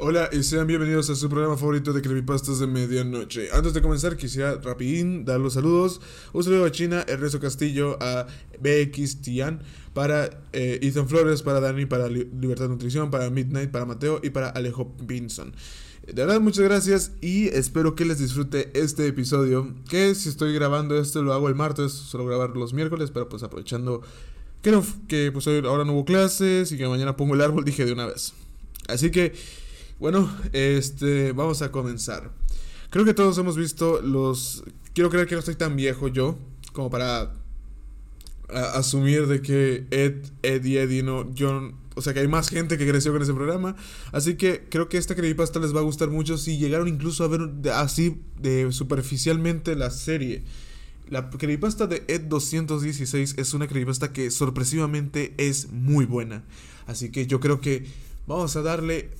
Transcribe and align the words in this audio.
Hola 0.00 0.30
y 0.30 0.44
sean 0.44 0.68
bienvenidos 0.68 1.10
a 1.10 1.16
su 1.16 1.28
programa 1.28 1.56
favorito 1.56 1.92
de 1.92 2.00
Creepypastas 2.00 2.60
de 2.60 2.68
Medianoche. 2.68 3.48
Antes 3.52 3.74
de 3.74 3.82
comenzar 3.82 4.16
quisiera 4.16 4.54
rapidín 4.54 5.24
dar 5.24 5.40
los 5.40 5.54
saludos. 5.54 6.00
Un 6.32 6.44
saludo 6.44 6.66
a 6.66 6.70
China, 6.70 7.04
Ernesto 7.08 7.40
Castillo, 7.40 7.98
a 8.00 8.28
BX 8.60 9.22
Tian, 9.22 9.60
para 9.94 10.26
eh, 10.52 10.78
Ethan 10.82 11.08
Flores, 11.08 11.42
para 11.42 11.58
Dani, 11.58 11.86
para 11.86 12.06
Libertad 12.06 12.68
Nutrición, 12.68 13.10
para 13.10 13.28
Midnight, 13.28 13.72
para 13.72 13.86
Mateo 13.86 14.20
y 14.22 14.30
para 14.30 14.50
Alejo 14.50 14.96
Pinson. 15.04 15.52
De 16.06 16.12
verdad, 16.12 16.40
muchas 16.40 16.62
gracias 16.62 17.10
y 17.20 17.48
espero 17.48 17.96
que 17.96 18.04
les 18.04 18.20
disfrute 18.20 18.70
este 18.74 19.04
episodio. 19.08 19.74
Que 19.90 20.14
si 20.14 20.28
estoy 20.28 20.54
grabando 20.54 20.96
esto 20.96 21.24
lo 21.24 21.32
hago 21.32 21.48
el 21.48 21.56
martes, 21.56 21.90
suelo 21.90 22.24
grabar 22.24 22.50
los 22.50 22.72
miércoles, 22.72 23.10
pero 23.10 23.28
pues 23.28 23.42
aprovechando 23.42 24.02
que, 24.62 24.70
no, 24.70 24.86
que 25.08 25.32
pues 25.32 25.48
ahora 25.48 25.84
no 25.84 25.94
hubo 25.94 26.04
clases 26.04 26.70
y 26.70 26.78
que 26.78 26.86
mañana 26.86 27.16
pongo 27.16 27.34
el 27.34 27.40
árbol, 27.40 27.64
dije 27.64 27.84
de 27.84 27.92
una 27.92 28.06
vez. 28.06 28.32
Así 28.86 29.10
que... 29.10 29.32
Bueno, 29.98 30.32
este, 30.52 31.32
vamos 31.32 31.60
a 31.60 31.72
comenzar. 31.72 32.30
Creo 32.90 33.04
que 33.04 33.14
todos 33.14 33.36
hemos 33.38 33.56
visto 33.56 34.00
los... 34.00 34.62
Quiero 34.94 35.10
creer 35.10 35.26
que 35.26 35.34
no 35.34 35.40
estoy 35.40 35.56
tan 35.56 35.74
viejo 35.74 36.06
yo 36.06 36.38
como 36.72 36.88
para 36.88 37.32
asumir 38.48 39.26
de 39.26 39.42
que 39.42 39.86
Ed, 39.90 40.24
Ed 40.42 40.64
y 40.64 40.76
Eddie 40.76 41.02
no... 41.02 41.34
Yo, 41.34 41.72
o 41.96 42.00
sea 42.00 42.14
que 42.14 42.20
hay 42.20 42.28
más 42.28 42.48
gente 42.48 42.78
que 42.78 42.88
creció 42.88 43.12
con 43.12 43.22
ese 43.22 43.34
programa. 43.34 43.74
Así 44.12 44.36
que 44.36 44.68
creo 44.70 44.88
que 44.88 44.98
esta 44.98 45.16
creepypasta 45.16 45.58
les 45.58 45.74
va 45.74 45.80
a 45.80 45.82
gustar 45.82 46.10
mucho 46.10 46.38
si 46.38 46.58
llegaron 46.58 46.86
incluso 46.86 47.24
a 47.24 47.28
ver 47.28 47.50
así 47.72 48.22
de 48.40 48.70
superficialmente 48.70 49.74
la 49.74 49.90
serie. 49.90 50.44
La 51.08 51.28
creepypasta 51.28 51.88
de 51.88 52.04
Ed 52.06 52.20
216 52.22 53.34
es 53.36 53.52
una 53.52 53.66
creepypasta 53.66 54.12
que 54.12 54.30
sorpresivamente 54.30 55.34
es 55.38 55.72
muy 55.72 56.04
buena. 56.04 56.44
Así 56.86 57.10
que 57.10 57.26
yo 57.26 57.40
creo 57.40 57.60
que 57.60 57.84
vamos 58.28 58.54
a 58.54 58.62
darle 58.62 59.10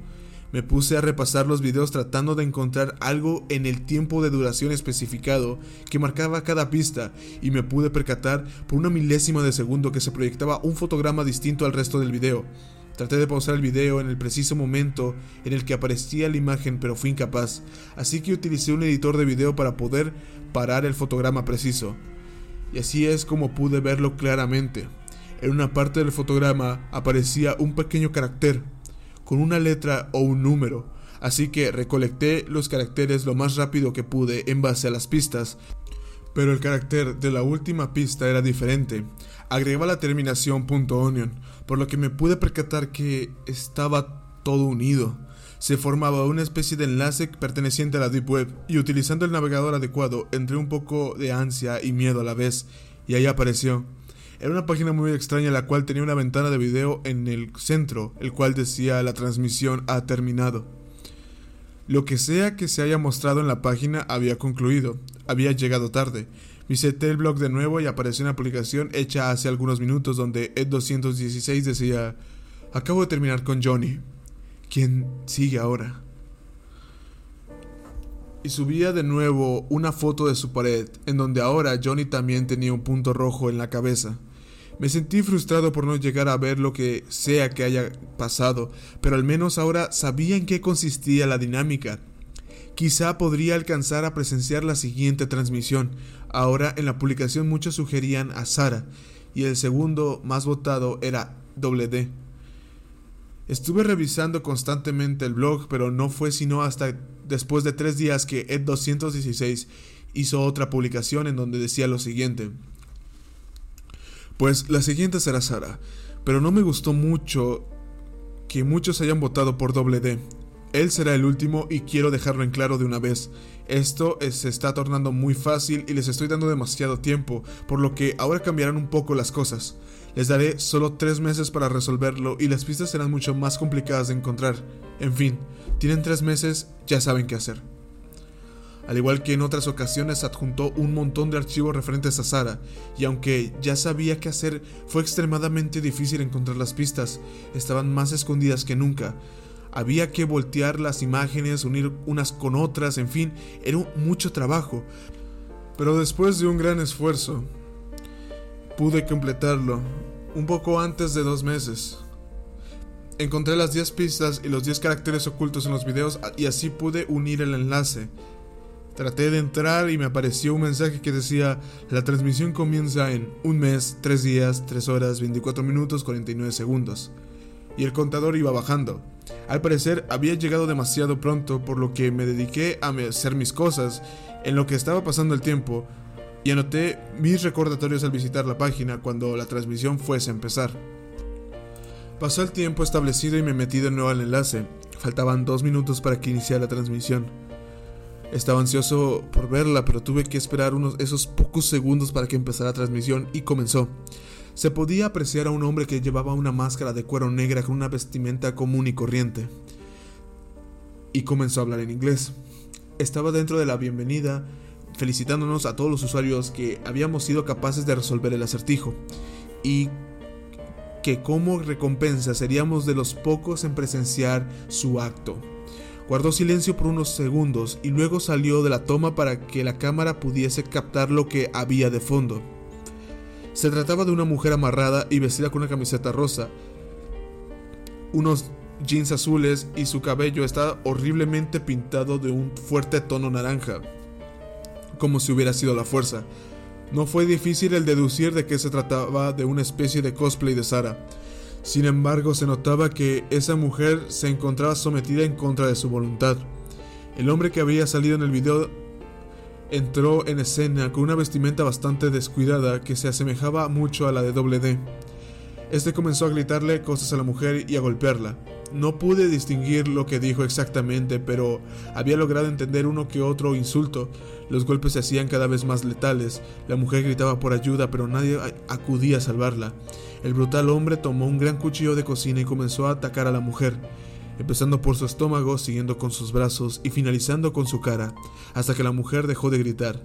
Me 0.51 0.61
puse 0.61 0.95
a 0.95 1.01
repasar 1.01 1.47
los 1.47 1.61
videos 1.61 1.89
tratando 1.89 2.35
de 2.35 2.43
encontrar 2.43 2.93
algo 2.99 3.43
en 3.49 3.65
el 3.65 3.87
tiempo 3.87 4.21
de 4.21 4.29
duración 4.29 4.71
especificado 4.71 5.57
que 5.89 5.97
marcaba 5.97 6.43
cada 6.43 6.69
pista 6.69 7.11
y 7.41 7.49
me 7.49 7.63
pude 7.63 7.89
percatar 7.89 8.45
por 8.67 8.77
una 8.77 8.91
milésima 8.91 9.41
de 9.41 9.51
segundo 9.51 9.91
que 9.91 9.99
se 9.99 10.11
proyectaba 10.11 10.59
un 10.61 10.75
fotograma 10.75 11.23
distinto 11.23 11.65
al 11.65 11.73
resto 11.73 11.99
del 11.99 12.11
video. 12.11 12.45
Traté 12.95 13.17
de 13.17 13.25
pausar 13.25 13.55
el 13.55 13.61
video 13.61 13.99
en 13.99 14.07
el 14.07 14.19
preciso 14.19 14.55
momento 14.55 15.15
en 15.45 15.53
el 15.53 15.65
que 15.65 15.73
aparecía 15.73 16.29
la 16.29 16.37
imagen, 16.37 16.79
pero 16.79 16.95
fui 16.95 17.09
incapaz, 17.09 17.63
así 17.95 18.21
que 18.21 18.33
utilicé 18.33 18.73
un 18.73 18.83
editor 18.83 19.17
de 19.17 19.25
video 19.25 19.55
para 19.55 19.75
poder 19.75 20.13
parar 20.53 20.85
el 20.85 20.93
fotograma 20.93 21.45
preciso. 21.45 21.95
Y 22.71 22.77
así 22.77 23.07
es 23.07 23.25
como 23.25 23.55
pude 23.55 23.79
verlo 23.79 24.17
claramente. 24.17 24.87
En 25.41 25.51
una 25.51 25.73
parte 25.73 25.99
del 26.01 26.11
fotograma 26.11 26.87
aparecía 26.91 27.55
un 27.59 27.73
pequeño 27.75 28.11
carácter, 28.11 28.61
con 29.23 29.39
una 29.39 29.59
letra 29.59 30.09
o 30.11 30.19
un 30.19 30.43
número, 30.43 30.85
así 31.21 31.49
que 31.49 31.71
recolecté 31.71 32.45
los 32.49 32.67
caracteres 32.67 33.25
lo 33.25 33.35
más 33.35 33.55
rápido 33.55 33.93
que 33.93 34.03
pude 34.03 34.51
en 34.51 34.61
base 34.61 34.87
a 34.87 34.91
las 34.91 35.07
pistas, 35.07 35.57
pero 36.33 36.51
el 36.51 36.59
carácter 36.59 37.19
de 37.19 37.31
la 37.31 37.41
última 37.41 37.93
pista 37.93 38.27
era 38.27 38.41
diferente. 38.41 39.05
Agregaba 39.49 39.85
la 39.85 39.99
terminación 39.99 40.65
.onion, 40.69 41.31
por 41.65 41.77
lo 41.77 41.87
que 41.87 41.97
me 41.97 42.09
pude 42.09 42.37
percatar 42.37 42.91
que 42.91 43.31
estaba 43.45 44.41
todo 44.43 44.63
unido. 44.63 45.17
Se 45.59 45.77
formaba 45.77 46.25
una 46.25 46.41
especie 46.41 46.77
de 46.77 46.85
enlace 46.85 47.27
perteneciente 47.27 47.97
a 47.97 47.99
la 47.99 48.09
Deep 48.09 48.29
Web 48.29 48.55
y 48.67 48.77
utilizando 48.77 49.25
el 49.25 49.31
navegador 49.31 49.75
adecuado 49.75 50.27
entré 50.31 50.55
un 50.55 50.69
poco 50.69 51.15
de 51.17 51.31
ansia 51.31 51.83
y 51.83 51.91
miedo 51.91 52.21
a 52.21 52.23
la 52.23 52.33
vez 52.33 52.67
y 53.07 53.15
ahí 53.15 53.25
apareció. 53.25 53.85
Era 54.39 54.51
una 54.51 54.65
página 54.65 54.93
muy 54.93 55.11
extraña 55.11 55.51
la 55.51 55.65
cual 55.65 55.85
tenía 55.85 56.03
una 56.03 56.13
ventana 56.13 56.49
de 56.49 56.57
video 56.57 57.01
en 57.03 57.27
el 57.27 57.51
centro, 57.57 58.13
el 58.19 58.31
cual 58.31 58.53
decía 58.53 59.03
la 59.03 59.13
transmisión 59.13 59.83
ha 59.87 60.05
terminado. 60.05 60.65
Lo 61.87 62.05
que 62.05 62.17
sea 62.17 62.55
que 62.55 62.67
se 62.67 62.81
haya 62.81 62.97
mostrado 62.97 63.39
en 63.39 63.47
la 63.47 63.61
página 63.61 64.01
había 64.07 64.37
concluido, 64.37 64.97
había 65.27 65.51
llegado 65.51 65.91
tarde, 65.91 66.27
Visité 66.69 67.09
el 67.09 67.17
blog 67.17 67.39
de 67.39 67.49
nuevo 67.49 67.81
y 67.81 67.87
apareció 67.87 68.23
una 68.23 68.35
publicación 68.35 68.91
hecha 68.93 69.31
hace 69.31 69.47
algunos 69.47 69.79
minutos 69.79 70.17
donde 70.17 70.53
Ed216 70.53 71.63
decía, 71.63 72.15
acabo 72.73 73.01
de 73.01 73.07
terminar 73.07 73.43
con 73.43 73.63
Johnny. 73.63 73.99
¿Quién 74.69 75.07
sigue 75.25 75.57
ahora? 75.57 76.03
Y 78.43 78.49
subía 78.49 78.93
de 78.93 79.01
nuevo 79.01 79.65
una 79.69 79.91
foto 79.91 80.27
de 80.27 80.35
su 80.35 80.51
pared, 80.51 80.87
en 81.07 81.17
donde 81.17 81.41
ahora 81.41 81.79
Johnny 81.83 82.05
también 82.05 82.45
tenía 82.45 82.71
un 82.71 82.81
punto 82.81 83.13
rojo 83.13 83.49
en 83.49 83.57
la 83.57 83.71
cabeza. 83.71 84.19
Me 84.77 84.89
sentí 84.89 85.21
frustrado 85.21 85.71
por 85.71 85.85
no 85.85 85.95
llegar 85.95 86.29
a 86.29 86.37
ver 86.37 86.59
lo 86.59 86.71
que 86.71 87.03
sea 87.09 87.49
que 87.49 87.63
haya 87.63 87.91
pasado, 88.17 88.71
pero 89.01 89.15
al 89.15 89.23
menos 89.23 89.57
ahora 89.57 89.91
sabía 89.91 90.35
en 90.35 90.45
qué 90.45 90.61
consistía 90.61 91.27
la 91.27 91.37
dinámica. 91.37 91.99
Quizá 92.75 93.17
podría 93.17 93.55
alcanzar 93.55 94.05
a 94.05 94.13
presenciar 94.13 94.63
la 94.63 94.75
siguiente 94.75 95.27
transmisión, 95.27 95.91
Ahora 96.29 96.73
en 96.77 96.85
la 96.85 96.99
publicación 96.99 97.49
muchos 97.49 97.75
sugerían 97.75 98.31
a 98.31 98.45
Sara 98.45 98.85
y 99.33 99.43
el 99.43 99.55
segundo 99.55 100.21
más 100.23 100.45
votado 100.45 100.99
era 101.01 101.35
WD. 101.55 102.07
Estuve 103.47 103.83
revisando 103.83 104.43
constantemente 104.43 105.25
el 105.25 105.33
blog, 105.33 105.67
pero 105.67 105.89
no 105.89 106.09
fue 106.09 106.31
sino 106.31 106.61
hasta 106.61 106.95
después 107.27 107.63
de 107.63 107.73
tres 107.73 107.97
días 107.97 108.27
que 108.27 108.47
Ed216 108.47 109.67
hizo 110.13 110.41
otra 110.43 110.69
publicación 110.69 111.25
en 111.25 111.35
donde 111.35 111.57
decía 111.57 111.87
lo 111.87 111.97
siguiente. 111.97 112.51
Pues 114.39 114.69
la 114.69 114.81
siguiente 114.81 115.19
será 115.19 115.41
Sara, 115.41 115.81
pero 116.23 116.39
no 116.39 116.53
me 116.53 116.61
gustó 116.61 116.93
mucho 116.93 117.67
que 118.47 118.63
muchos 118.63 119.01
hayan 119.01 119.19
votado 119.19 119.57
por 119.57 119.73
WD. 119.73 120.17
Él 120.71 120.91
será 120.91 121.13
el 121.13 121.25
último 121.25 121.67
y 121.69 121.81
quiero 121.81 122.09
dejarlo 122.09 122.43
en 122.43 122.51
claro 122.51 122.77
de 122.77 122.85
una 122.85 122.99
vez. 122.99 123.31
Esto 123.67 124.17
se 124.31 124.47
está 124.47 124.73
tornando 124.73 125.11
muy 125.11 125.33
fácil 125.33 125.83
y 125.89 125.93
les 125.93 126.07
estoy 126.07 126.29
dando 126.29 126.47
demasiado 126.47 127.01
tiempo, 127.01 127.43
por 127.67 127.81
lo 127.81 127.93
que 127.95 128.15
ahora 128.17 128.39
cambiarán 128.39 128.77
un 128.77 128.87
poco 128.87 129.13
las 129.13 129.33
cosas. 129.33 129.75
Les 130.15 130.29
daré 130.29 130.57
solo 130.57 130.93
tres 130.93 131.19
meses 131.19 131.51
para 131.51 131.67
resolverlo 131.67 132.37
y 132.39 132.47
las 132.47 132.63
pistas 132.63 132.91
serán 132.91 133.11
mucho 133.11 133.35
más 133.35 133.57
complicadas 133.57 134.07
de 134.07 134.13
encontrar. 134.13 134.55
En 135.01 135.11
fin, 135.11 135.37
tienen 135.79 136.01
tres 136.01 136.21
meses, 136.21 136.69
ya 136.87 137.01
saben 137.01 137.27
qué 137.27 137.35
hacer. 137.35 137.61
Al 138.89 138.97
igual 138.97 139.21
que 139.21 139.33
en 139.33 139.43
otras 139.43 139.67
ocasiones 139.67 140.23
adjuntó 140.23 140.73
un 140.75 140.95
montón 140.95 141.29
de 141.29 141.37
archivos 141.37 141.75
referentes 141.75 142.17
a 142.17 142.23
Sara, 142.23 142.59
y 142.97 143.05
aunque 143.05 143.53
ya 143.61 143.75
sabía 143.75 144.19
qué 144.19 144.29
hacer, 144.29 144.63
fue 144.87 145.03
extremadamente 145.03 145.79
difícil 145.79 146.21
encontrar 146.21 146.57
las 146.57 146.73
pistas, 146.73 147.19
estaban 147.53 147.93
más 147.93 148.13
escondidas 148.13 148.65
que 148.65 148.75
nunca. 148.75 149.13
Había 149.71 150.11
que 150.11 150.23
voltear 150.23 150.79
las 150.79 151.03
imágenes, 151.03 151.65
unir 151.65 151.91
unas 152.07 152.31
con 152.31 152.55
otras, 152.55 152.97
en 152.97 153.07
fin, 153.07 153.31
era 153.63 153.77
mucho 153.95 154.31
trabajo. 154.31 154.83
Pero 155.77 155.99
después 155.99 156.39
de 156.39 156.47
un 156.47 156.57
gran 156.57 156.79
esfuerzo, 156.79 157.43
pude 158.75 159.05
completarlo, 159.05 159.81
un 160.33 160.47
poco 160.47 160.79
antes 160.79 161.13
de 161.13 161.21
dos 161.21 161.43
meses. 161.43 161.99
Encontré 163.19 163.55
las 163.55 163.71
10 163.71 163.91
pistas 163.91 164.41
y 164.43 164.49
los 164.49 164.63
10 164.63 164.79
caracteres 164.79 165.27
ocultos 165.27 165.67
en 165.67 165.73
los 165.73 165.85
videos 165.85 166.19
y 166.37 166.47
así 166.47 166.71
pude 166.71 167.05
unir 167.07 167.43
el 167.43 167.53
enlace. 167.53 168.09
Traté 168.99 169.31
de 169.31 169.37
entrar 169.37 169.89
y 169.89 169.97
me 169.97 170.03
apareció 170.03 170.53
un 170.53 170.63
mensaje 170.63 170.99
que 170.99 171.13
decía, 171.13 171.61
la 171.89 172.03
transmisión 172.03 172.51
comienza 172.51 173.13
en 173.13 173.29
un 173.45 173.57
mes, 173.57 173.97
3 174.01 174.23
días, 174.23 174.65
3 174.65 174.89
horas, 174.89 175.21
24 175.21 175.63
minutos, 175.63 176.03
49 176.03 176.51
segundos. 176.51 177.09
Y 177.77 177.85
el 177.85 177.93
contador 177.93 178.35
iba 178.35 178.51
bajando. 178.51 179.01
Al 179.47 179.61
parecer 179.61 180.05
había 180.09 180.33
llegado 180.33 180.67
demasiado 180.67 181.21
pronto, 181.21 181.63
por 181.63 181.79
lo 181.79 181.93
que 181.93 182.11
me 182.11 182.25
dediqué 182.25 182.77
a 182.81 182.89
hacer 182.89 183.35
mis 183.35 183.53
cosas 183.53 184.01
en 184.43 184.57
lo 184.57 184.67
que 184.67 184.75
estaba 184.75 185.01
pasando 185.01 185.33
el 185.33 185.39
tiempo 185.39 185.87
y 186.43 186.51
anoté 186.51 186.99
mis 187.17 187.41
recordatorios 187.41 188.03
al 188.03 188.11
visitar 188.11 188.45
la 188.45 188.57
página 188.57 188.97
cuando 188.97 189.37
la 189.37 189.45
transmisión 189.45 189.97
fuese 189.97 190.29
a 190.29 190.33
empezar. 190.33 190.71
Pasó 192.19 192.41
el 192.41 192.51
tiempo 192.51 192.83
establecido 192.83 193.37
y 193.37 193.43
me 193.43 193.53
metí 193.53 193.79
de 193.79 193.91
nuevo 193.91 194.09
al 194.09 194.19
enlace. 194.19 194.65
Faltaban 194.97 195.45
dos 195.45 195.63
minutos 195.63 196.01
para 196.01 196.19
que 196.19 196.31
iniciara 196.31 196.63
la 196.63 196.67
transmisión. 196.67 197.48
Estaba 198.31 198.59
ansioso 198.59 199.23
por 199.31 199.49
verla, 199.49 199.85
pero 199.85 200.03
tuve 200.03 200.23
que 200.23 200.37
esperar 200.37 200.75
unos 200.75 200.95
esos 200.99 201.25
pocos 201.25 201.65
segundos 201.65 202.11
para 202.11 202.27
que 202.27 202.35
empezara 202.35 202.69
la 202.69 202.73
transmisión 202.73 203.27
y 203.33 203.41
comenzó. 203.41 203.87
Se 204.53 204.69
podía 204.69 205.07
apreciar 205.07 205.47
a 205.47 205.51
un 205.51 205.63
hombre 205.63 205.87
que 205.87 205.99
llevaba 205.99 206.33
una 206.33 206.51
máscara 206.51 206.93
de 206.93 207.03
cuero 207.03 207.31
negra 207.31 207.63
con 207.63 207.75
una 207.75 207.87
vestimenta 207.87 208.53
común 208.53 208.85
y 208.85 208.93
corriente. 208.93 209.47
Y 211.11 211.23
comenzó 211.23 211.59
a 211.59 211.63
hablar 211.63 211.79
en 211.79 211.89
inglés. 211.89 212.33
Estaba 212.99 213.31
dentro 213.31 213.57
de 213.57 213.65
la 213.65 213.77
bienvenida, 213.77 214.45
felicitándonos 214.95 215.65
a 215.65 215.75
todos 215.75 215.89
los 215.89 216.03
usuarios 216.03 216.51
que 216.51 216.79
habíamos 216.85 217.23
sido 217.23 217.45
capaces 217.45 217.87
de 217.87 217.95
resolver 217.95 218.31
el 218.33 218.43
acertijo. 218.43 218.93
Y 219.63 219.89
que 221.01 221.23
como 221.23 221.59
recompensa 221.59 222.35
seríamos 222.35 222.85
de 222.85 222.93
los 222.93 223.15
pocos 223.15 223.63
en 223.63 223.73
presenciar 223.73 224.47
su 224.67 225.01
acto. 225.01 225.37
Guardó 226.09 226.31
silencio 226.31 226.75
por 226.75 226.87
unos 226.87 227.09
segundos 227.09 227.77
y 227.83 227.89
luego 227.89 228.19
salió 228.19 228.63
de 228.63 228.71
la 228.71 228.83
toma 228.83 229.13
para 229.13 229.45
que 229.45 229.63
la 229.63 229.77
cámara 229.77 230.19
pudiese 230.19 230.63
captar 230.63 231.11
lo 231.11 231.29
que 231.29 231.51
había 231.53 231.91
de 231.91 231.99
fondo. 231.99 232.41
Se 233.53 233.69
trataba 233.69 234.05
de 234.05 234.11
una 234.11 234.25
mujer 234.25 234.53
amarrada 234.53 235.05
y 235.11 235.19
vestida 235.19 235.51
con 235.51 235.61
una 235.61 235.69
camiseta 235.69 236.11
rosa, 236.11 236.49
unos 238.11 238.49
jeans 238.85 239.11
azules 239.11 239.67
y 239.75 239.85
su 239.85 240.01
cabello 240.01 240.43
estaba 240.43 240.79
horriblemente 240.83 241.59
pintado 241.59 242.17
de 242.17 242.31
un 242.31 242.51
fuerte 242.57 243.01
tono 243.01 243.29
naranja, 243.29 243.81
como 244.97 245.19
si 245.19 245.31
hubiera 245.31 245.53
sido 245.53 245.75
la 245.75 245.83
fuerza. 245.83 246.23
No 246.91 247.05
fue 247.05 247.27
difícil 247.27 247.75
el 247.75 247.85
deducir 247.85 248.33
de 248.33 248.47
que 248.47 248.57
se 248.57 248.71
trataba 248.71 249.31
de 249.31 249.45
una 249.45 249.61
especie 249.61 250.01
de 250.01 250.15
cosplay 250.15 250.55
de 250.55 250.63
Sara. 250.63 251.05
Sin 251.61 251.85
embargo, 251.85 252.33
se 252.33 252.47
notaba 252.47 252.89
que 252.89 253.25
esa 253.29 253.55
mujer 253.55 254.05
se 254.07 254.27
encontraba 254.29 254.75
sometida 254.75 255.23
en 255.23 255.35
contra 255.35 255.67
de 255.67 255.75
su 255.75 255.89
voluntad. 255.89 256.37
El 257.17 257.29
hombre 257.29 257.51
que 257.51 257.61
había 257.61 257.85
salido 257.85 258.15
en 258.15 258.21
el 258.23 258.31
video 258.31 258.69
entró 259.71 260.25
en 260.25 260.39
escena 260.39 260.91
con 260.91 261.03
una 261.03 261.15
vestimenta 261.15 261.63
bastante 261.63 262.09
descuidada 262.09 262.81
que 262.81 262.95
se 262.95 263.07
asemejaba 263.07 263.67
mucho 263.67 264.07
a 264.07 264.11
la 264.11 264.21
de 264.21 264.31
Doble 264.31 264.59
D. 264.59 264.79
Este 265.71 265.93
comenzó 265.93 266.25
a 266.25 266.29
gritarle 266.29 266.81
cosas 266.81 267.13
a 267.13 267.17
la 267.17 267.23
mujer 267.23 267.69
y 267.69 267.75
a 267.75 267.81
golpearla. 267.81 268.37
No 268.73 268.97
pude 268.97 269.27
distinguir 269.27 269.87
lo 269.87 270.05
que 270.05 270.19
dijo 270.19 270.43
exactamente, 270.43 271.19
pero 271.19 271.59
había 271.93 272.17
logrado 272.17 272.47
entender 272.47 272.87
uno 272.87 273.07
que 273.07 273.21
otro 273.21 273.55
insulto. 273.55 274.09
Los 274.49 274.65
golpes 274.65 274.93
se 274.93 274.99
hacían 274.99 275.27
cada 275.27 275.47
vez 275.47 275.65
más 275.65 275.85
letales. 275.85 276.41
La 276.67 276.75
mujer 276.75 277.03
gritaba 277.03 277.39
por 277.39 277.53
ayuda, 277.53 277.91
pero 277.91 278.07
nadie 278.07 278.39
acudía 278.67 279.17
a 279.17 279.21
salvarla. 279.21 279.73
El 280.23 280.33
brutal 280.33 280.69
hombre 280.69 280.97
tomó 280.97 281.25
un 281.25 281.37
gran 281.37 281.57
cuchillo 281.57 281.95
de 281.95 282.03
cocina 282.03 282.41
y 282.41 282.45
comenzó 282.45 282.87
a 282.87 282.91
atacar 282.91 283.27
a 283.27 283.31
la 283.31 283.39
mujer, 283.39 283.79
empezando 284.37 284.81
por 284.81 284.95
su 284.95 285.05
estómago, 285.05 285.57
siguiendo 285.57 285.97
con 285.97 286.11
sus 286.11 286.31
brazos 286.31 286.81
y 286.83 286.89
finalizando 286.89 287.53
con 287.53 287.67
su 287.67 287.79
cara, 287.79 288.13
hasta 288.53 288.75
que 288.75 288.83
la 288.83 288.91
mujer 288.91 289.27
dejó 289.27 289.49
de 289.49 289.59
gritar. 289.59 290.03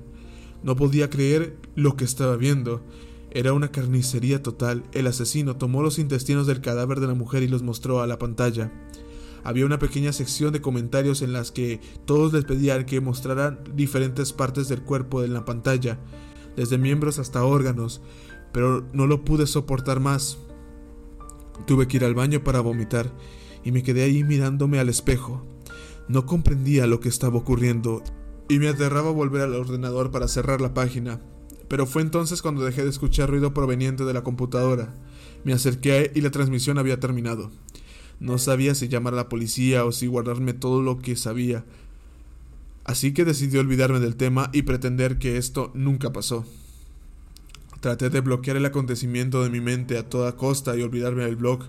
No 0.63 0.77
podía 0.77 1.11
creer 1.11 1.57
lo 1.75 1.97
que 1.97 2.05
estaba 2.05 2.37
viendo. 2.37 2.83
Era 3.31 3.53
una 3.53 3.73
carnicería 3.73 4.43
total. 4.43 4.85
El 4.93 5.09
asesino 5.09 5.57
tomó 5.57 5.83
los 5.83 5.99
intestinos 5.99 6.47
del 6.47 6.61
cadáver 6.61 7.01
de 7.01 7.09
la 7.09 7.15
mujer 7.15 7.43
y 7.43 7.49
los 7.49 7.63
mostró 7.63 8.01
a 8.01 8.07
la 8.07 8.19
pantalla. 8.19 8.73
Había 9.43 9.67
una 9.67 9.79
pequeña 9.79 10.13
sección 10.13 10.53
de 10.55 10.63
comentarios 10.63 11.21
en 11.21 11.35
las 11.35 11.51
que 11.51 11.81
todos 12.07 12.33
les 12.33 12.45
pedían 12.45 12.87
que 12.87 13.03
mostraran 13.03 13.59
diferentes 13.75 14.33
partes 14.33 14.69
del 14.69 14.83
cuerpo 14.83 15.23
en 15.23 15.35
la 15.35 15.45
pantalla, 15.45 15.99
desde 16.57 16.79
miembros 16.79 17.19
hasta 17.19 17.45
órganos, 17.45 18.01
pero 18.55 18.87
no 18.93 19.09
lo 19.09 19.25
pude 19.25 19.49
soportar 19.49 19.99
más. 19.99 20.39
Tuve 21.67 21.89
que 21.89 21.97
ir 21.97 22.05
al 22.05 22.15
baño 22.15 22.45
para 22.45 22.61
vomitar 22.61 23.13
y 23.65 23.73
me 23.73 23.83
quedé 23.83 24.05
ahí 24.05 24.23
mirándome 24.23 24.79
al 24.79 24.89
espejo. 24.89 25.45
No 26.07 26.25
comprendía 26.25 26.87
lo 26.87 27.01
que 27.01 27.09
estaba 27.09 27.37
ocurriendo 27.37 28.03
y 28.49 28.61
me 28.61 28.69
aterraba 28.69 29.11
volver 29.11 29.43
al 29.43 29.55
ordenador 29.55 30.13
para 30.13 30.29
cerrar 30.29 30.61
la 30.61 30.73
página. 30.73 31.21
Pero 31.67 31.85
fue 31.85 32.03
entonces 32.03 32.43
cuando 32.43 32.65
dejé 32.65 32.85
de 32.85 32.91
escuchar 32.91 33.29
ruido 33.29 33.53
proveniente 33.53 34.05
de 34.05 34.15
la 34.15 34.23
computadora. 34.23 34.95
Me 35.43 35.53
acerqué 35.53 36.13
y 36.15 36.21
la 36.21 36.31
transmisión 36.31 36.79
había 36.79 37.01
terminado. 37.01 37.51
No 38.21 38.39
sabía 38.39 38.77
si 38.77 38.87
llamar 38.87 39.15
a 39.15 39.17
la 39.17 39.29
policía 39.29 39.85
o 39.85 39.91
si 39.91 40.07
guardarme 40.07 40.53
todo 40.53 40.81
lo 40.81 40.99
que 40.99 41.17
sabía. 41.17 41.65
Así 42.85 43.13
que 43.13 43.25
decidí 43.25 43.59
olvidarme 43.59 43.99
del 43.99 44.15
tema 44.15 44.51
y 44.53 44.63
pretender 44.63 45.19
que 45.19 45.39
esto 45.39 45.73
nunca 45.75 46.13
pasó. 46.13 46.47
Traté 47.85 48.09
de 48.09 48.23
bloquear 48.23 48.57
el 48.57 48.65
acontecimiento 48.65 49.43
de 49.43 49.51
mi 49.51 49.61
mente 49.61 49.99
a 49.99 50.09
toda 50.09 50.37
costa 50.37 50.75
y 50.75 50.81
olvidarme 50.81 51.25
del 51.25 51.37
blog 51.37 51.65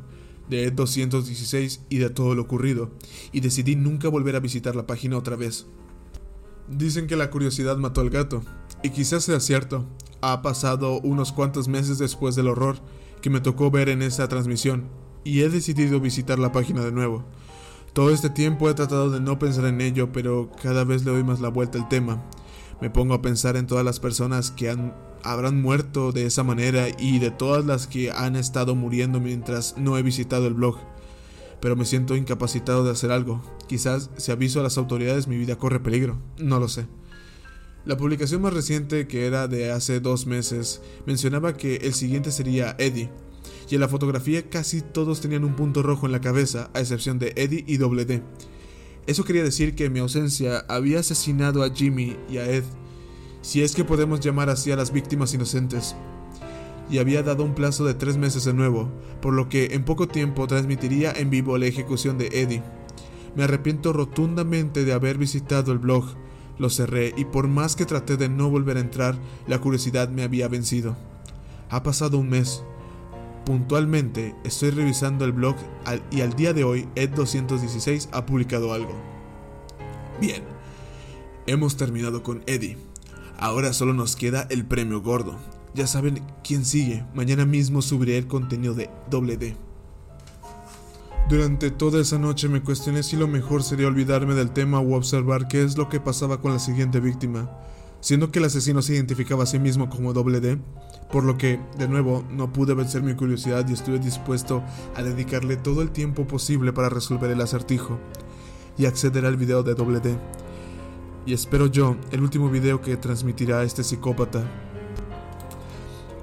de 0.47 0.71
216 0.71 1.81
y 1.89 1.97
de 1.97 2.09
todo 2.09 2.35
lo 2.35 2.43
ocurrido, 2.43 2.89
y 3.33 3.41
decidí 3.41 3.75
nunca 3.75 4.07
volver 4.07 4.37
a 4.37 4.39
visitar 4.39 4.77
la 4.77 4.87
página 4.87 5.17
otra 5.17 5.35
vez. 5.35 5.65
Dicen 6.69 7.07
que 7.07 7.17
la 7.17 7.29
curiosidad 7.29 7.75
mató 7.75 7.99
al 7.99 8.11
gato, 8.11 8.43
y 8.81 8.91
quizás 8.91 9.25
sea 9.25 9.41
cierto. 9.41 9.89
Ha 10.21 10.41
pasado 10.41 11.01
unos 11.01 11.33
cuantos 11.33 11.67
meses 11.67 11.97
después 11.97 12.33
del 12.37 12.47
horror 12.47 12.77
que 13.21 13.29
me 13.29 13.41
tocó 13.41 13.69
ver 13.69 13.89
en 13.89 14.01
esa 14.01 14.29
transmisión, 14.29 14.87
y 15.25 15.41
he 15.41 15.49
decidido 15.49 15.99
visitar 15.99 16.39
la 16.39 16.53
página 16.53 16.81
de 16.85 16.93
nuevo. 16.93 17.25
Todo 17.91 18.11
este 18.11 18.29
tiempo 18.29 18.69
he 18.69 18.73
tratado 18.73 19.09
de 19.09 19.19
no 19.19 19.37
pensar 19.37 19.65
en 19.65 19.81
ello, 19.81 20.13
pero 20.13 20.49
cada 20.63 20.85
vez 20.85 21.03
le 21.03 21.11
doy 21.11 21.25
más 21.25 21.41
la 21.41 21.49
vuelta 21.49 21.77
al 21.77 21.89
tema. 21.89 22.23
Me 22.79 22.89
pongo 22.89 23.15
a 23.15 23.21
pensar 23.21 23.57
en 23.57 23.67
todas 23.67 23.83
las 23.83 23.99
personas 23.99 24.51
que 24.51 24.69
han, 24.69 24.93
habrán 25.25 25.61
muerto 25.61 26.11
de 26.11 26.25
esa 26.25 26.43
manera 26.43 26.87
y 26.97 27.19
de 27.19 27.31
todas 27.31 27.65
las 27.65 27.87
que 27.87 28.11
han 28.11 28.35
estado 28.35 28.75
muriendo 28.75 29.19
mientras 29.19 29.75
no 29.77 29.97
he 29.97 30.03
visitado 30.03 30.47
el 30.47 30.53
blog. 30.53 30.77
Pero 31.59 31.75
me 31.75 31.85
siento 31.85 32.15
incapacitado 32.15 32.83
de 32.83 32.91
hacer 32.91 33.11
algo. 33.11 33.41
Quizás 33.67 34.09
si 34.17 34.31
aviso 34.31 34.59
a 34.59 34.63
las 34.63 34.77
autoridades 34.77 35.27
mi 35.27 35.37
vida 35.37 35.57
corre 35.57 35.79
peligro. 35.79 36.21
No 36.37 36.59
lo 36.59 36.67
sé. 36.67 36.87
La 37.85 37.97
publicación 37.97 38.41
más 38.41 38.53
reciente, 38.53 39.07
que 39.07 39.27
era 39.27 39.47
de 39.47 39.71
hace 39.71 39.99
dos 39.99 40.25
meses, 40.25 40.81
mencionaba 41.05 41.55
que 41.55 41.75
el 41.77 41.93
siguiente 41.93 42.31
sería 42.31 42.75
Eddie, 42.79 43.11
y 43.69 43.75
en 43.75 43.81
la 43.81 43.87
fotografía 43.87 44.49
casi 44.49 44.81
todos 44.81 45.21
tenían 45.21 45.43
un 45.43 45.55
punto 45.55 45.83
rojo 45.83 46.07
en 46.07 46.11
la 46.11 46.21
cabeza, 46.21 46.71
a 46.73 46.79
excepción 46.79 47.19
de 47.19 47.33
Eddie 47.35 47.63
y 47.67 47.77
Doble 47.77 48.05
D. 48.05 48.23
Eso 49.05 49.23
quería 49.23 49.43
decir 49.43 49.75
que 49.75 49.91
mi 49.91 49.99
ausencia 49.99 50.65
había 50.67 50.99
asesinado 50.99 51.63
a 51.63 51.69
Jimmy 51.69 52.17
y 52.27 52.37
a 52.37 52.49
Ed, 52.49 52.63
si 53.45 53.61
es 53.61 53.75
que 53.75 53.85
podemos 53.85 54.21
llamar 54.21 54.49
así 54.49 54.71
a 54.71 54.75
las 54.75 54.91
víctimas 54.91 55.35
inocentes, 55.35 55.95
y 56.89 56.97
había 56.97 57.21
dado 57.21 57.43
un 57.43 57.53
plazo 57.53 57.85
de 57.85 57.93
tres 57.93 58.17
meses 58.17 58.43
de 58.43 58.55
nuevo, 58.55 58.89
por 59.21 59.35
lo 59.35 59.49
que 59.49 59.75
en 59.75 59.85
poco 59.85 60.07
tiempo 60.07 60.47
transmitiría 60.47 61.11
en 61.11 61.29
vivo 61.29 61.55
la 61.59 61.67
ejecución 61.67 62.17
de 62.17 62.29
Eddie. 62.33 62.63
Me 63.35 63.43
arrepiento 63.43 63.93
rotundamente 63.93 64.83
de 64.83 64.93
haber 64.93 65.19
visitado 65.19 65.71
el 65.71 65.77
blog, 65.77 66.05
lo 66.57 66.71
cerré 66.71 67.13
y 67.17 67.25
por 67.25 67.47
más 67.47 67.75
que 67.75 67.85
traté 67.85 68.17
de 68.17 68.29
no 68.29 68.49
volver 68.49 68.77
a 68.77 68.81
entrar, 68.81 69.15
la 69.45 69.61
curiosidad 69.61 70.09
me 70.09 70.23
había 70.23 70.47
vencido. 70.47 70.97
Ha 71.69 71.83
pasado 71.83 72.17
un 72.17 72.29
mes, 72.29 72.63
Puntualmente 73.45 74.33
estoy 74.43 74.71
revisando 74.71 75.23
el 75.23 75.31
blog 75.31 75.55
y 76.09 76.21
al 76.21 76.33
día 76.33 76.51
de 76.51 76.63
hoy 76.63 76.87
Ed216 76.95 78.09
ha 78.11 78.25
publicado 78.25 78.73
algo. 78.73 78.95
Bien, 80.19 80.41
hemos 81.45 81.77
terminado 81.77 82.23
con 82.23 82.41
Eddie. 82.47 82.94
Ahora 83.37 83.73
solo 83.73 83.93
nos 83.93 84.15
queda 84.15 84.47
el 84.49 84.65
premio 84.65 85.01
gordo. 85.01 85.35
Ya 85.73 85.87
saben 85.87 86.21
quién 86.43 86.63
sigue. 86.65 87.05
Mañana 87.13 87.45
mismo 87.45 87.81
subiré 87.81 88.17
el 88.17 88.27
contenido 88.27 88.73
de 88.73 88.89
Doble 89.09 89.37
D. 89.37 89.57
Durante 91.27 91.71
toda 91.71 91.99
esa 91.99 92.19
noche 92.19 92.47
me 92.47 92.61
cuestioné 92.61 93.01
si 93.01 93.17
lo 93.17 93.27
mejor 93.27 93.63
sería 93.63 93.87
olvidarme 93.87 94.35
del 94.35 94.51
tema 94.51 94.79
o 94.79 94.95
observar 94.95 95.47
qué 95.47 95.63
es 95.63 95.75
lo 95.75 95.89
que 95.89 95.99
pasaba 95.99 96.39
con 96.39 96.53
la 96.53 96.59
siguiente 96.59 96.99
víctima, 96.99 97.49
siendo 97.99 98.31
que 98.31 98.37
el 98.37 98.45
asesino 98.45 98.83
se 98.83 98.93
identificaba 98.93 99.43
a 99.43 99.47
sí 99.47 99.57
mismo 99.57 99.89
como 99.89 100.13
doble 100.13 100.39
D, 100.39 100.59
por 101.11 101.23
lo 101.23 101.35
que, 101.35 101.59
de 101.79 101.87
nuevo, 101.87 102.23
no 102.29 102.53
pude 102.53 102.75
vencer 102.75 103.01
mi 103.01 103.15
curiosidad 103.15 103.67
y 103.67 103.73
estuve 103.73 103.97
dispuesto 103.97 104.63
a 104.95 105.01
dedicarle 105.01 105.57
todo 105.57 105.81
el 105.81 105.89
tiempo 105.89 106.27
posible 106.27 106.73
para 106.73 106.89
resolver 106.89 107.31
el 107.31 107.41
acertijo 107.41 107.99
y 108.77 108.85
acceder 108.85 109.25
al 109.25 109.35
video 109.35 109.63
de 109.63 109.73
doble 109.73 110.01
D. 110.01 110.15
Y 111.25 111.33
espero 111.33 111.67
yo, 111.67 111.95
el 112.11 112.21
último 112.21 112.49
video 112.49 112.81
que 112.81 112.97
transmitirá 112.97 113.63
este 113.63 113.83
psicópata 113.83 114.43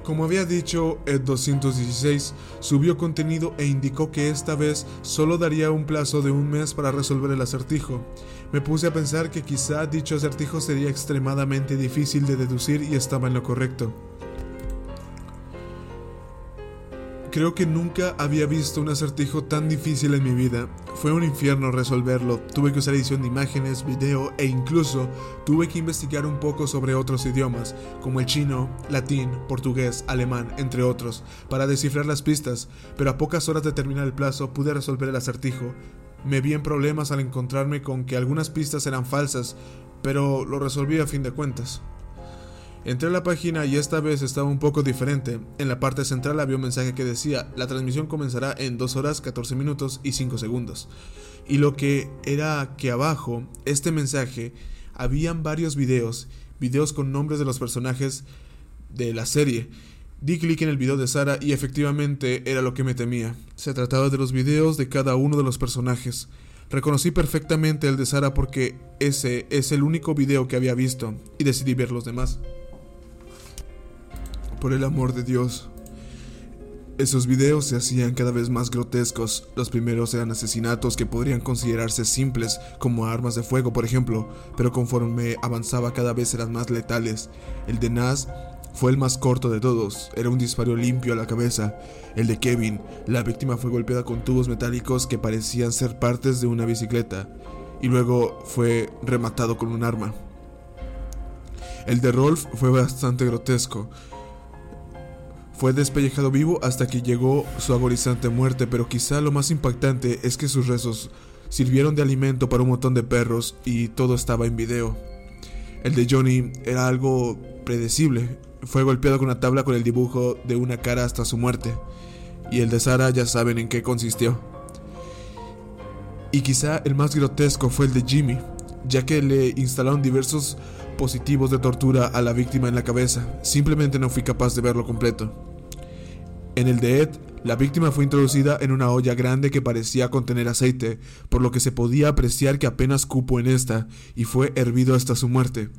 como 0.02 0.25
había 0.25 0.44
dicho, 0.44 0.99
Ed 1.06 1.21
216 1.21 2.35
subió 2.59 2.97
contenido 2.97 3.54
e 3.56 3.66
indicó 3.66 4.11
que 4.11 4.30
esta 4.30 4.56
vez 4.56 4.85
solo 5.02 5.38
daría 5.38 5.71
un 5.71 5.85
plazo 5.87 6.23
de 6.23 6.30
un 6.32 6.50
mes 6.50 6.75
para 6.75 6.90
resolver 6.90 7.30
el 7.30 7.40
acertijo. 7.40 8.04
Me 8.52 8.61
puse 8.61 8.88
a 8.88 8.92
pensar 8.92 9.30
que 9.30 9.42
quizá 9.42 9.87
dicho 9.87 10.16
acertijo 10.16 10.61
sería 10.61 10.90
extremadamente 10.90 11.76
difícil 11.76 12.26
de 12.26 12.37
deducir 12.37 12.82
y 12.82 12.97
estaba 12.97 13.28
en 13.28 13.35
lo 13.35 13.42
correcto. 13.44 14.12
Creo 17.32 17.54
que 17.54 17.64
nunca 17.64 18.14
había 18.18 18.44
visto 18.44 18.82
un 18.82 18.90
acertijo 18.90 19.44
tan 19.44 19.66
difícil 19.66 20.12
en 20.12 20.22
mi 20.22 20.34
vida. 20.34 20.68
Fue 20.96 21.14
un 21.14 21.24
infierno 21.24 21.70
resolverlo. 21.70 22.38
Tuve 22.54 22.74
que 22.74 22.80
usar 22.80 22.92
edición 22.92 23.22
de 23.22 23.28
imágenes, 23.28 23.86
video 23.86 24.34
e 24.36 24.44
incluso 24.44 25.08
tuve 25.46 25.66
que 25.66 25.78
investigar 25.78 26.26
un 26.26 26.38
poco 26.40 26.66
sobre 26.66 26.94
otros 26.94 27.24
idiomas, 27.24 27.74
como 28.02 28.20
el 28.20 28.26
chino, 28.26 28.68
latín, 28.90 29.30
portugués, 29.48 30.04
alemán, 30.08 30.54
entre 30.58 30.82
otros, 30.82 31.24
para 31.48 31.66
descifrar 31.66 32.04
las 32.04 32.20
pistas, 32.20 32.68
pero 32.98 33.08
a 33.08 33.16
pocas 33.16 33.48
horas 33.48 33.62
de 33.62 33.72
terminar 33.72 34.04
el 34.04 34.12
plazo 34.12 34.52
pude 34.52 34.74
resolver 34.74 35.08
el 35.08 35.16
acertijo. 35.16 35.72
Me 36.26 36.42
vi 36.42 36.52
en 36.52 36.62
problemas 36.62 37.12
al 37.12 37.20
encontrarme 37.20 37.80
con 37.80 38.04
que 38.04 38.18
algunas 38.18 38.50
pistas 38.50 38.86
eran 38.86 39.06
falsas, 39.06 39.56
pero 40.02 40.44
lo 40.44 40.58
resolví 40.58 41.00
a 41.00 41.06
fin 41.06 41.22
de 41.22 41.30
cuentas. 41.30 41.80
Entré 42.84 43.08
a 43.08 43.12
la 43.12 43.22
página 43.22 43.64
y 43.64 43.76
esta 43.76 44.00
vez 44.00 44.22
estaba 44.22 44.48
un 44.48 44.58
poco 44.58 44.82
diferente. 44.82 45.38
En 45.58 45.68
la 45.68 45.78
parte 45.78 46.04
central 46.04 46.40
había 46.40 46.56
un 46.56 46.62
mensaje 46.62 46.94
que 46.94 47.04
decía, 47.04 47.48
la 47.54 47.68
transmisión 47.68 48.08
comenzará 48.08 48.52
en 48.58 48.76
2 48.76 48.96
horas 48.96 49.20
14 49.20 49.54
minutos 49.54 50.00
y 50.02 50.12
5 50.12 50.36
segundos. 50.36 50.88
Y 51.46 51.58
lo 51.58 51.76
que 51.76 52.10
era 52.24 52.74
que 52.76 52.90
abajo, 52.90 53.46
este 53.66 53.92
mensaje, 53.92 54.52
habían 54.94 55.44
varios 55.44 55.76
videos, 55.76 56.26
videos 56.58 56.92
con 56.92 57.12
nombres 57.12 57.38
de 57.38 57.44
los 57.44 57.60
personajes 57.60 58.24
de 58.92 59.14
la 59.14 59.26
serie. 59.26 59.68
Di 60.20 60.40
clic 60.40 60.62
en 60.62 60.68
el 60.68 60.76
video 60.76 60.96
de 60.96 61.06
Sara 61.06 61.38
y 61.40 61.52
efectivamente 61.52 62.50
era 62.50 62.62
lo 62.62 62.74
que 62.74 62.82
me 62.82 62.94
temía. 62.94 63.36
Se 63.54 63.74
trataba 63.74 64.08
de 64.08 64.18
los 64.18 64.32
videos 64.32 64.76
de 64.76 64.88
cada 64.88 65.14
uno 65.14 65.36
de 65.36 65.44
los 65.44 65.56
personajes. 65.56 66.28
Reconocí 66.68 67.12
perfectamente 67.12 67.86
el 67.86 67.96
de 67.96 68.06
Sara 68.06 68.34
porque 68.34 68.74
ese 68.98 69.46
es 69.50 69.70
el 69.70 69.84
único 69.84 70.16
video 70.16 70.48
que 70.48 70.56
había 70.56 70.74
visto 70.74 71.14
y 71.38 71.44
decidí 71.44 71.74
ver 71.74 71.92
los 71.92 72.04
demás 72.04 72.40
por 74.62 74.73
el 74.73 74.85
amor 74.85 75.12
de 75.12 75.25
Dios. 75.25 75.69
Esos 76.97 77.26
videos 77.26 77.66
se 77.66 77.75
hacían 77.75 78.14
cada 78.14 78.31
vez 78.31 78.49
más 78.49 78.71
grotescos. 78.71 79.49
Los 79.57 79.71
primeros 79.71 80.14
eran 80.14 80.31
asesinatos 80.31 80.97
que 80.97 81.04
podrían 81.04 81.40
considerarse 81.40 82.04
simples, 82.04 82.61
como 82.78 83.07
armas 83.07 83.35
de 83.35 83.42
fuego, 83.42 83.73
por 83.73 83.85
ejemplo, 83.85 84.28
pero 84.57 84.71
conforme 84.71 85.35
avanzaba 85.42 85.92
cada 85.92 86.12
vez 86.12 86.33
eran 86.33 86.52
más 86.52 86.71
letales. 86.71 87.28
El 87.66 87.81
de 87.81 87.90
Nas 87.90 88.28
fue 88.73 88.92
el 88.92 88.99
más 88.99 89.19
corto 89.19 89.50
de 89.50 89.59
todos, 89.59 90.12
era 90.14 90.31
un 90.31 90.38
disparo 90.38 90.76
limpio 90.76 91.14
a 91.14 91.16
la 91.16 91.26
cabeza. 91.26 91.75
El 92.14 92.28
de 92.28 92.38
Kevin, 92.38 92.81
la 93.09 93.25
víctima 93.25 93.57
fue 93.57 93.73
golpeada 93.73 94.04
con 94.04 94.25
tubos 94.25 94.49
metálicos 94.49 95.09
que 95.09 95.19
parecían 95.19 95.73
ser 95.73 95.99
partes 95.99 96.40
de 96.40 96.47
una 96.47 96.66
bicicleta, 96.66 97.28
y 97.81 97.88
luego 97.88 98.45
fue 98.47 98.90
rematado 99.02 99.59
con 99.59 99.73
un 99.73 99.83
arma. 99.83 100.14
El 101.85 102.00
de 102.00 102.12
Rolf 102.12 102.47
fue 102.54 102.71
bastante 102.71 103.25
grotesco. 103.25 103.90
Fue 105.62 105.73
despellejado 105.73 106.33
vivo 106.33 106.59
hasta 106.64 106.88
que 106.88 107.02
llegó 107.02 107.47
su 107.59 107.73
agonizante 107.73 108.28
muerte, 108.28 108.66
pero 108.66 108.88
quizá 108.88 109.21
lo 109.21 109.31
más 109.31 109.52
impactante 109.52 110.19
es 110.25 110.37
que 110.37 110.49
sus 110.49 110.66
rezos 110.66 111.12
sirvieron 111.50 111.95
de 111.95 112.02
alimento 112.02 112.49
para 112.49 112.64
un 112.64 112.71
montón 112.71 112.95
de 112.95 113.04
perros 113.04 113.54
y 113.64 113.87
todo 113.87 114.16
estaba 114.16 114.45
en 114.47 114.57
video. 114.57 114.97
El 115.85 115.95
de 115.95 116.09
Johnny 116.11 116.50
era 116.64 116.88
algo 116.88 117.38
predecible. 117.64 118.40
Fue 118.64 118.83
golpeado 118.83 119.18
con 119.18 119.29
una 119.29 119.38
tabla 119.38 119.62
con 119.62 119.77
el 119.77 119.85
dibujo 119.85 120.37
de 120.48 120.57
una 120.57 120.79
cara 120.79 121.05
hasta 121.05 121.25
su 121.25 121.38
muerte. 121.38 121.72
Y 122.51 122.59
el 122.59 122.68
de 122.68 122.81
Sara 122.81 123.11
ya 123.11 123.25
saben 123.25 123.59
en 123.59 123.68
qué 123.68 123.85
consistió. 123.85 124.40
Y 126.33 126.40
quizá 126.40 126.79
el 126.79 126.96
más 126.96 127.14
grotesco 127.14 127.70
fue 127.70 127.87
el 127.87 127.94
de 127.94 128.03
Jimmy, 128.05 128.37
ya 128.88 129.07
que 129.07 129.22
le 129.22 129.51
instalaron 129.51 130.03
diversos 130.03 130.57
positivos 130.98 131.53
de 131.53 131.61
tortura 131.61 132.09
a 132.09 132.20
la 132.20 132.33
víctima 132.33 132.66
en 132.66 132.75
la 132.75 132.83
cabeza. 132.83 133.25
Simplemente 133.44 134.01
no 134.01 134.11
fui 134.11 134.25
capaz 134.25 134.57
de 134.57 134.61
verlo 134.61 134.85
completo. 134.85 135.51
En 136.54 136.68
el 136.68 136.80
de 136.80 137.00
Ed, 137.00 137.08
la 137.44 137.56
víctima 137.56 137.90
fue 137.90 138.04
introducida 138.04 138.58
en 138.60 138.72
una 138.72 138.90
olla 138.90 139.14
grande 139.14 139.50
que 139.50 139.62
parecía 139.62 140.10
contener 140.10 140.48
aceite, 140.48 140.98
por 141.30 141.40
lo 141.40 141.50
que 141.50 141.60
se 141.60 141.72
podía 141.72 142.08
apreciar 142.08 142.58
que 142.58 142.66
apenas 142.66 143.06
cupo 143.06 143.40
en 143.40 143.46
esta, 143.46 143.88
y 144.14 144.24
fue 144.24 144.52
hervido 144.54 144.94
hasta 144.94 145.16
su 145.16 145.30
muerte. 145.30 145.70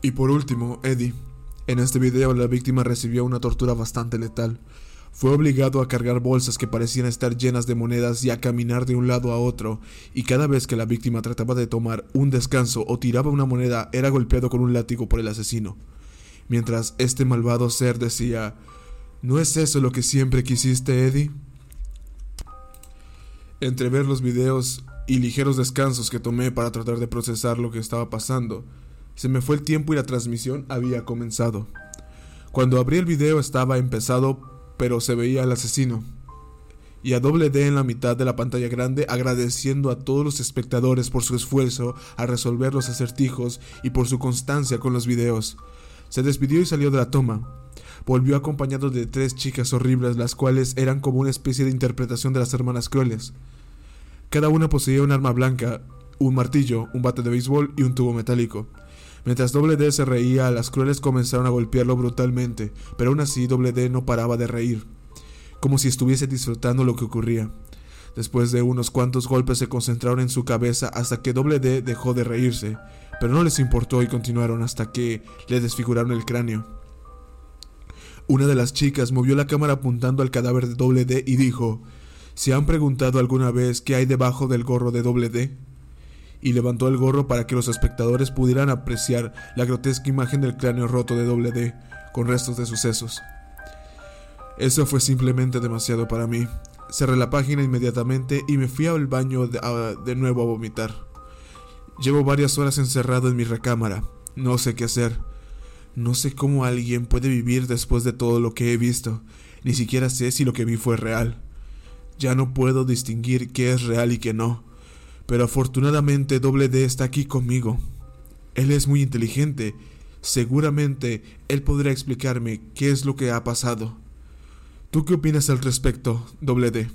Y 0.00 0.12
por 0.12 0.30
último, 0.30 0.80
Eddie. 0.82 1.12
En 1.66 1.78
este 1.78 1.98
video 1.98 2.32
la 2.32 2.46
víctima 2.46 2.84
recibió 2.84 3.22
una 3.22 3.38
tortura 3.38 3.74
bastante 3.74 4.18
letal. 4.18 4.58
Fue 5.12 5.30
obligado 5.30 5.82
a 5.82 5.88
cargar 5.88 6.20
bolsas 6.20 6.56
que 6.56 6.66
parecían 6.66 7.04
estar 7.04 7.36
llenas 7.36 7.66
de 7.66 7.74
monedas 7.74 8.24
y 8.24 8.30
a 8.30 8.40
caminar 8.40 8.86
de 8.86 8.96
un 8.96 9.08
lado 9.08 9.30
a 9.32 9.38
otro, 9.38 9.80
y 10.14 10.22
cada 10.22 10.46
vez 10.46 10.66
que 10.66 10.76
la 10.76 10.86
víctima 10.86 11.20
trataba 11.20 11.54
de 11.54 11.66
tomar 11.66 12.06
un 12.14 12.30
descanso 12.30 12.84
o 12.88 12.98
tiraba 12.98 13.30
una 13.30 13.44
moneda 13.44 13.90
era 13.92 14.08
golpeado 14.08 14.48
con 14.48 14.62
un 14.62 14.72
látigo 14.72 15.06
por 15.06 15.20
el 15.20 15.28
asesino. 15.28 15.76
Mientras 16.48 16.94
este 16.96 17.26
malvado 17.26 17.68
ser 17.68 17.98
decía 17.98 18.56
¿No 19.22 19.38
es 19.38 19.58
eso 19.58 19.80
lo 19.80 19.92
que 19.92 20.02
siempre 20.02 20.42
quisiste, 20.42 21.06
Eddie? 21.06 21.30
Entre 23.60 23.90
ver 23.90 24.06
los 24.06 24.22
videos 24.22 24.82
y 25.06 25.18
ligeros 25.18 25.58
descansos 25.58 26.08
que 26.08 26.18
tomé 26.18 26.50
para 26.50 26.72
tratar 26.72 26.98
de 26.98 27.06
procesar 27.06 27.58
lo 27.58 27.70
que 27.70 27.78
estaba 27.78 28.08
pasando, 28.08 28.64
se 29.16 29.28
me 29.28 29.42
fue 29.42 29.56
el 29.56 29.62
tiempo 29.62 29.92
y 29.92 29.96
la 29.96 30.04
transmisión 30.04 30.64
había 30.70 31.04
comenzado. 31.04 31.66
Cuando 32.50 32.80
abrí 32.80 32.96
el 32.96 33.04
video 33.04 33.38
estaba 33.38 33.76
empezado, 33.76 34.40
pero 34.78 35.00
se 35.00 35.14
veía 35.14 35.42
al 35.42 35.52
asesino. 35.52 36.02
Y 37.02 37.12
a 37.12 37.20
doble 37.20 37.50
D 37.50 37.66
en 37.66 37.74
la 37.74 37.84
mitad 37.84 38.16
de 38.16 38.24
la 38.24 38.36
pantalla 38.36 38.68
grande 38.68 39.04
agradeciendo 39.06 39.90
a 39.90 39.98
todos 39.98 40.24
los 40.24 40.40
espectadores 40.40 41.10
por 41.10 41.24
su 41.24 41.36
esfuerzo 41.36 41.94
a 42.16 42.24
resolver 42.24 42.72
los 42.72 42.88
acertijos 42.88 43.60
y 43.82 43.90
por 43.90 44.08
su 44.08 44.18
constancia 44.18 44.78
con 44.78 44.94
los 44.94 45.06
videos. 45.06 45.58
Se 46.10 46.22
despidió 46.22 46.60
y 46.60 46.66
salió 46.66 46.90
de 46.90 46.98
la 46.98 47.10
toma 47.10 47.56
volvió 48.06 48.36
acompañado 48.36 48.90
de 48.90 49.06
tres 49.06 49.34
chicas 49.34 49.72
horribles, 49.72 50.16
las 50.16 50.34
cuales 50.34 50.74
eran 50.76 51.00
como 51.00 51.20
una 51.20 51.30
especie 51.30 51.64
de 51.64 51.70
interpretación 51.70 52.32
de 52.32 52.40
las 52.40 52.54
hermanas 52.54 52.88
crueles. 52.88 53.32
Cada 54.30 54.48
una 54.48 54.68
poseía 54.68 55.02
un 55.02 55.12
arma 55.12 55.32
blanca, 55.32 55.82
un 56.18 56.34
martillo, 56.34 56.88
un 56.94 57.02
bate 57.02 57.22
de 57.22 57.30
béisbol 57.30 57.72
y 57.76 57.82
un 57.82 57.94
tubo 57.94 58.12
metálico. 58.12 58.68
Mientras 59.24 59.52
Doble 59.52 59.76
D 59.76 59.92
se 59.92 60.04
reía, 60.04 60.50
las 60.50 60.70
crueles 60.70 61.00
comenzaron 61.00 61.46
a 61.46 61.50
golpearlo 61.50 61.96
brutalmente, 61.96 62.72
pero 62.96 63.10
aún 63.10 63.20
así 63.20 63.46
Doble 63.46 63.72
D 63.72 63.90
no 63.90 64.06
paraba 64.06 64.36
de 64.36 64.46
reír, 64.46 64.86
como 65.60 65.78
si 65.78 65.88
estuviese 65.88 66.26
disfrutando 66.26 66.84
lo 66.84 66.96
que 66.96 67.04
ocurría. 67.04 67.50
Después 68.16 68.50
de 68.52 68.62
unos 68.62 68.90
cuantos 68.90 69.28
golpes 69.28 69.58
se 69.58 69.68
concentraron 69.68 70.20
en 70.20 70.28
su 70.28 70.44
cabeza 70.44 70.88
hasta 70.88 71.22
que 71.22 71.32
Doble 71.32 71.60
D 71.60 71.82
dejó 71.82 72.12
de 72.14 72.24
reírse, 72.24 72.76
pero 73.20 73.32
no 73.32 73.44
les 73.44 73.58
importó 73.58 74.02
y 74.02 74.08
continuaron 74.08 74.62
hasta 74.62 74.92
que 74.92 75.22
le 75.48 75.60
desfiguraron 75.60 76.12
el 76.12 76.24
cráneo. 76.24 76.66
Una 78.26 78.46
de 78.46 78.54
las 78.54 78.72
chicas 78.72 79.12
movió 79.12 79.34
la 79.34 79.46
cámara 79.46 79.74
apuntando 79.74 80.22
al 80.22 80.30
cadáver 80.30 80.66
de 80.68 80.74
Doble 80.74 81.04
D 81.04 81.24
y 81.26 81.36
dijo, 81.36 81.82
¿Se 82.34 82.54
han 82.54 82.64
preguntado 82.64 83.18
alguna 83.18 83.50
vez 83.50 83.80
qué 83.80 83.96
hay 83.96 84.06
debajo 84.06 84.48
del 84.48 84.64
gorro 84.64 84.90
de 84.90 85.02
Doble 85.02 85.28
D? 85.28 85.56
Y 86.40 86.52
levantó 86.52 86.88
el 86.88 86.96
gorro 86.96 87.26
para 87.26 87.46
que 87.46 87.54
los 87.54 87.68
espectadores 87.68 88.30
pudieran 88.30 88.70
apreciar 88.70 89.34
la 89.56 89.64
grotesca 89.64 90.08
imagen 90.08 90.40
del 90.40 90.56
cráneo 90.56 90.88
roto 90.88 91.16
de 91.16 91.24
Doble 91.24 91.52
D, 91.52 91.74
con 92.12 92.28
restos 92.28 92.56
de 92.56 92.66
sucesos. 92.66 93.20
Eso 94.58 94.86
fue 94.86 95.00
simplemente 95.00 95.60
demasiado 95.60 96.08
para 96.08 96.26
mí. 96.26 96.46
Cerré 96.90 97.16
la 97.16 97.30
página 97.30 97.62
inmediatamente 97.62 98.44
y 98.48 98.56
me 98.56 98.66
fui 98.66 98.86
al 98.86 99.06
baño 99.06 99.46
de, 99.46 100.14
nuevo 100.16 100.42
a 100.42 100.46
vomitar. 100.46 101.06
Llevo 102.02 102.24
varias 102.24 102.58
horas 102.58 102.78
encerrado 102.78 103.28
en 103.28 103.36
mi 103.36 103.44
recámara. 103.44 104.02
No 104.34 104.58
sé 104.58 104.74
qué 104.74 104.84
hacer. 104.84 105.18
No 105.94 106.14
sé 106.14 106.34
cómo 106.34 106.64
alguien 106.64 107.06
puede 107.06 107.28
vivir 107.28 107.68
después 107.68 108.02
de 108.02 108.12
todo 108.12 108.40
lo 108.40 108.54
que 108.54 108.72
he 108.72 108.76
visto. 108.76 109.22
Ni 109.62 109.74
siquiera 109.74 110.10
sé 110.10 110.32
si 110.32 110.44
lo 110.44 110.52
que 110.52 110.64
vi 110.64 110.76
fue 110.76 110.96
real. 110.96 111.40
Ya 112.18 112.34
no 112.34 112.54
puedo 112.54 112.84
distinguir 112.84 113.52
qué 113.52 113.72
es 113.72 113.82
real 113.82 114.12
y 114.12 114.18
qué 114.18 114.34
no. 114.34 114.64
Pero 115.26 115.44
afortunadamente 115.44 116.40
Doble 116.40 116.68
D 116.68 116.84
está 116.84 117.04
aquí 117.04 117.24
conmigo. 117.24 117.78
Él 118.56 118.72
es 118.72 118.88
muy 118.88 119.02
inteligente. 119.02 119.76
Seguramente 120.22 121.22
él 121.48 121.62
podrá 121.62 121.92
explicarme 121.92 122.60
qué 122.74 122.90
es 122.90 123.04
lo 123.04 123.14
que 123.14 123.30
ha 123.30 123.44
pasado. 123.44 123.96
¿Tú 124.90 125.04
qué 125.04 125.14
opinas 125.14 125.48
al 125.50 125.60
respecto, 125.60 126.26
Doble 126.40 126.72
D? 126.72 126.88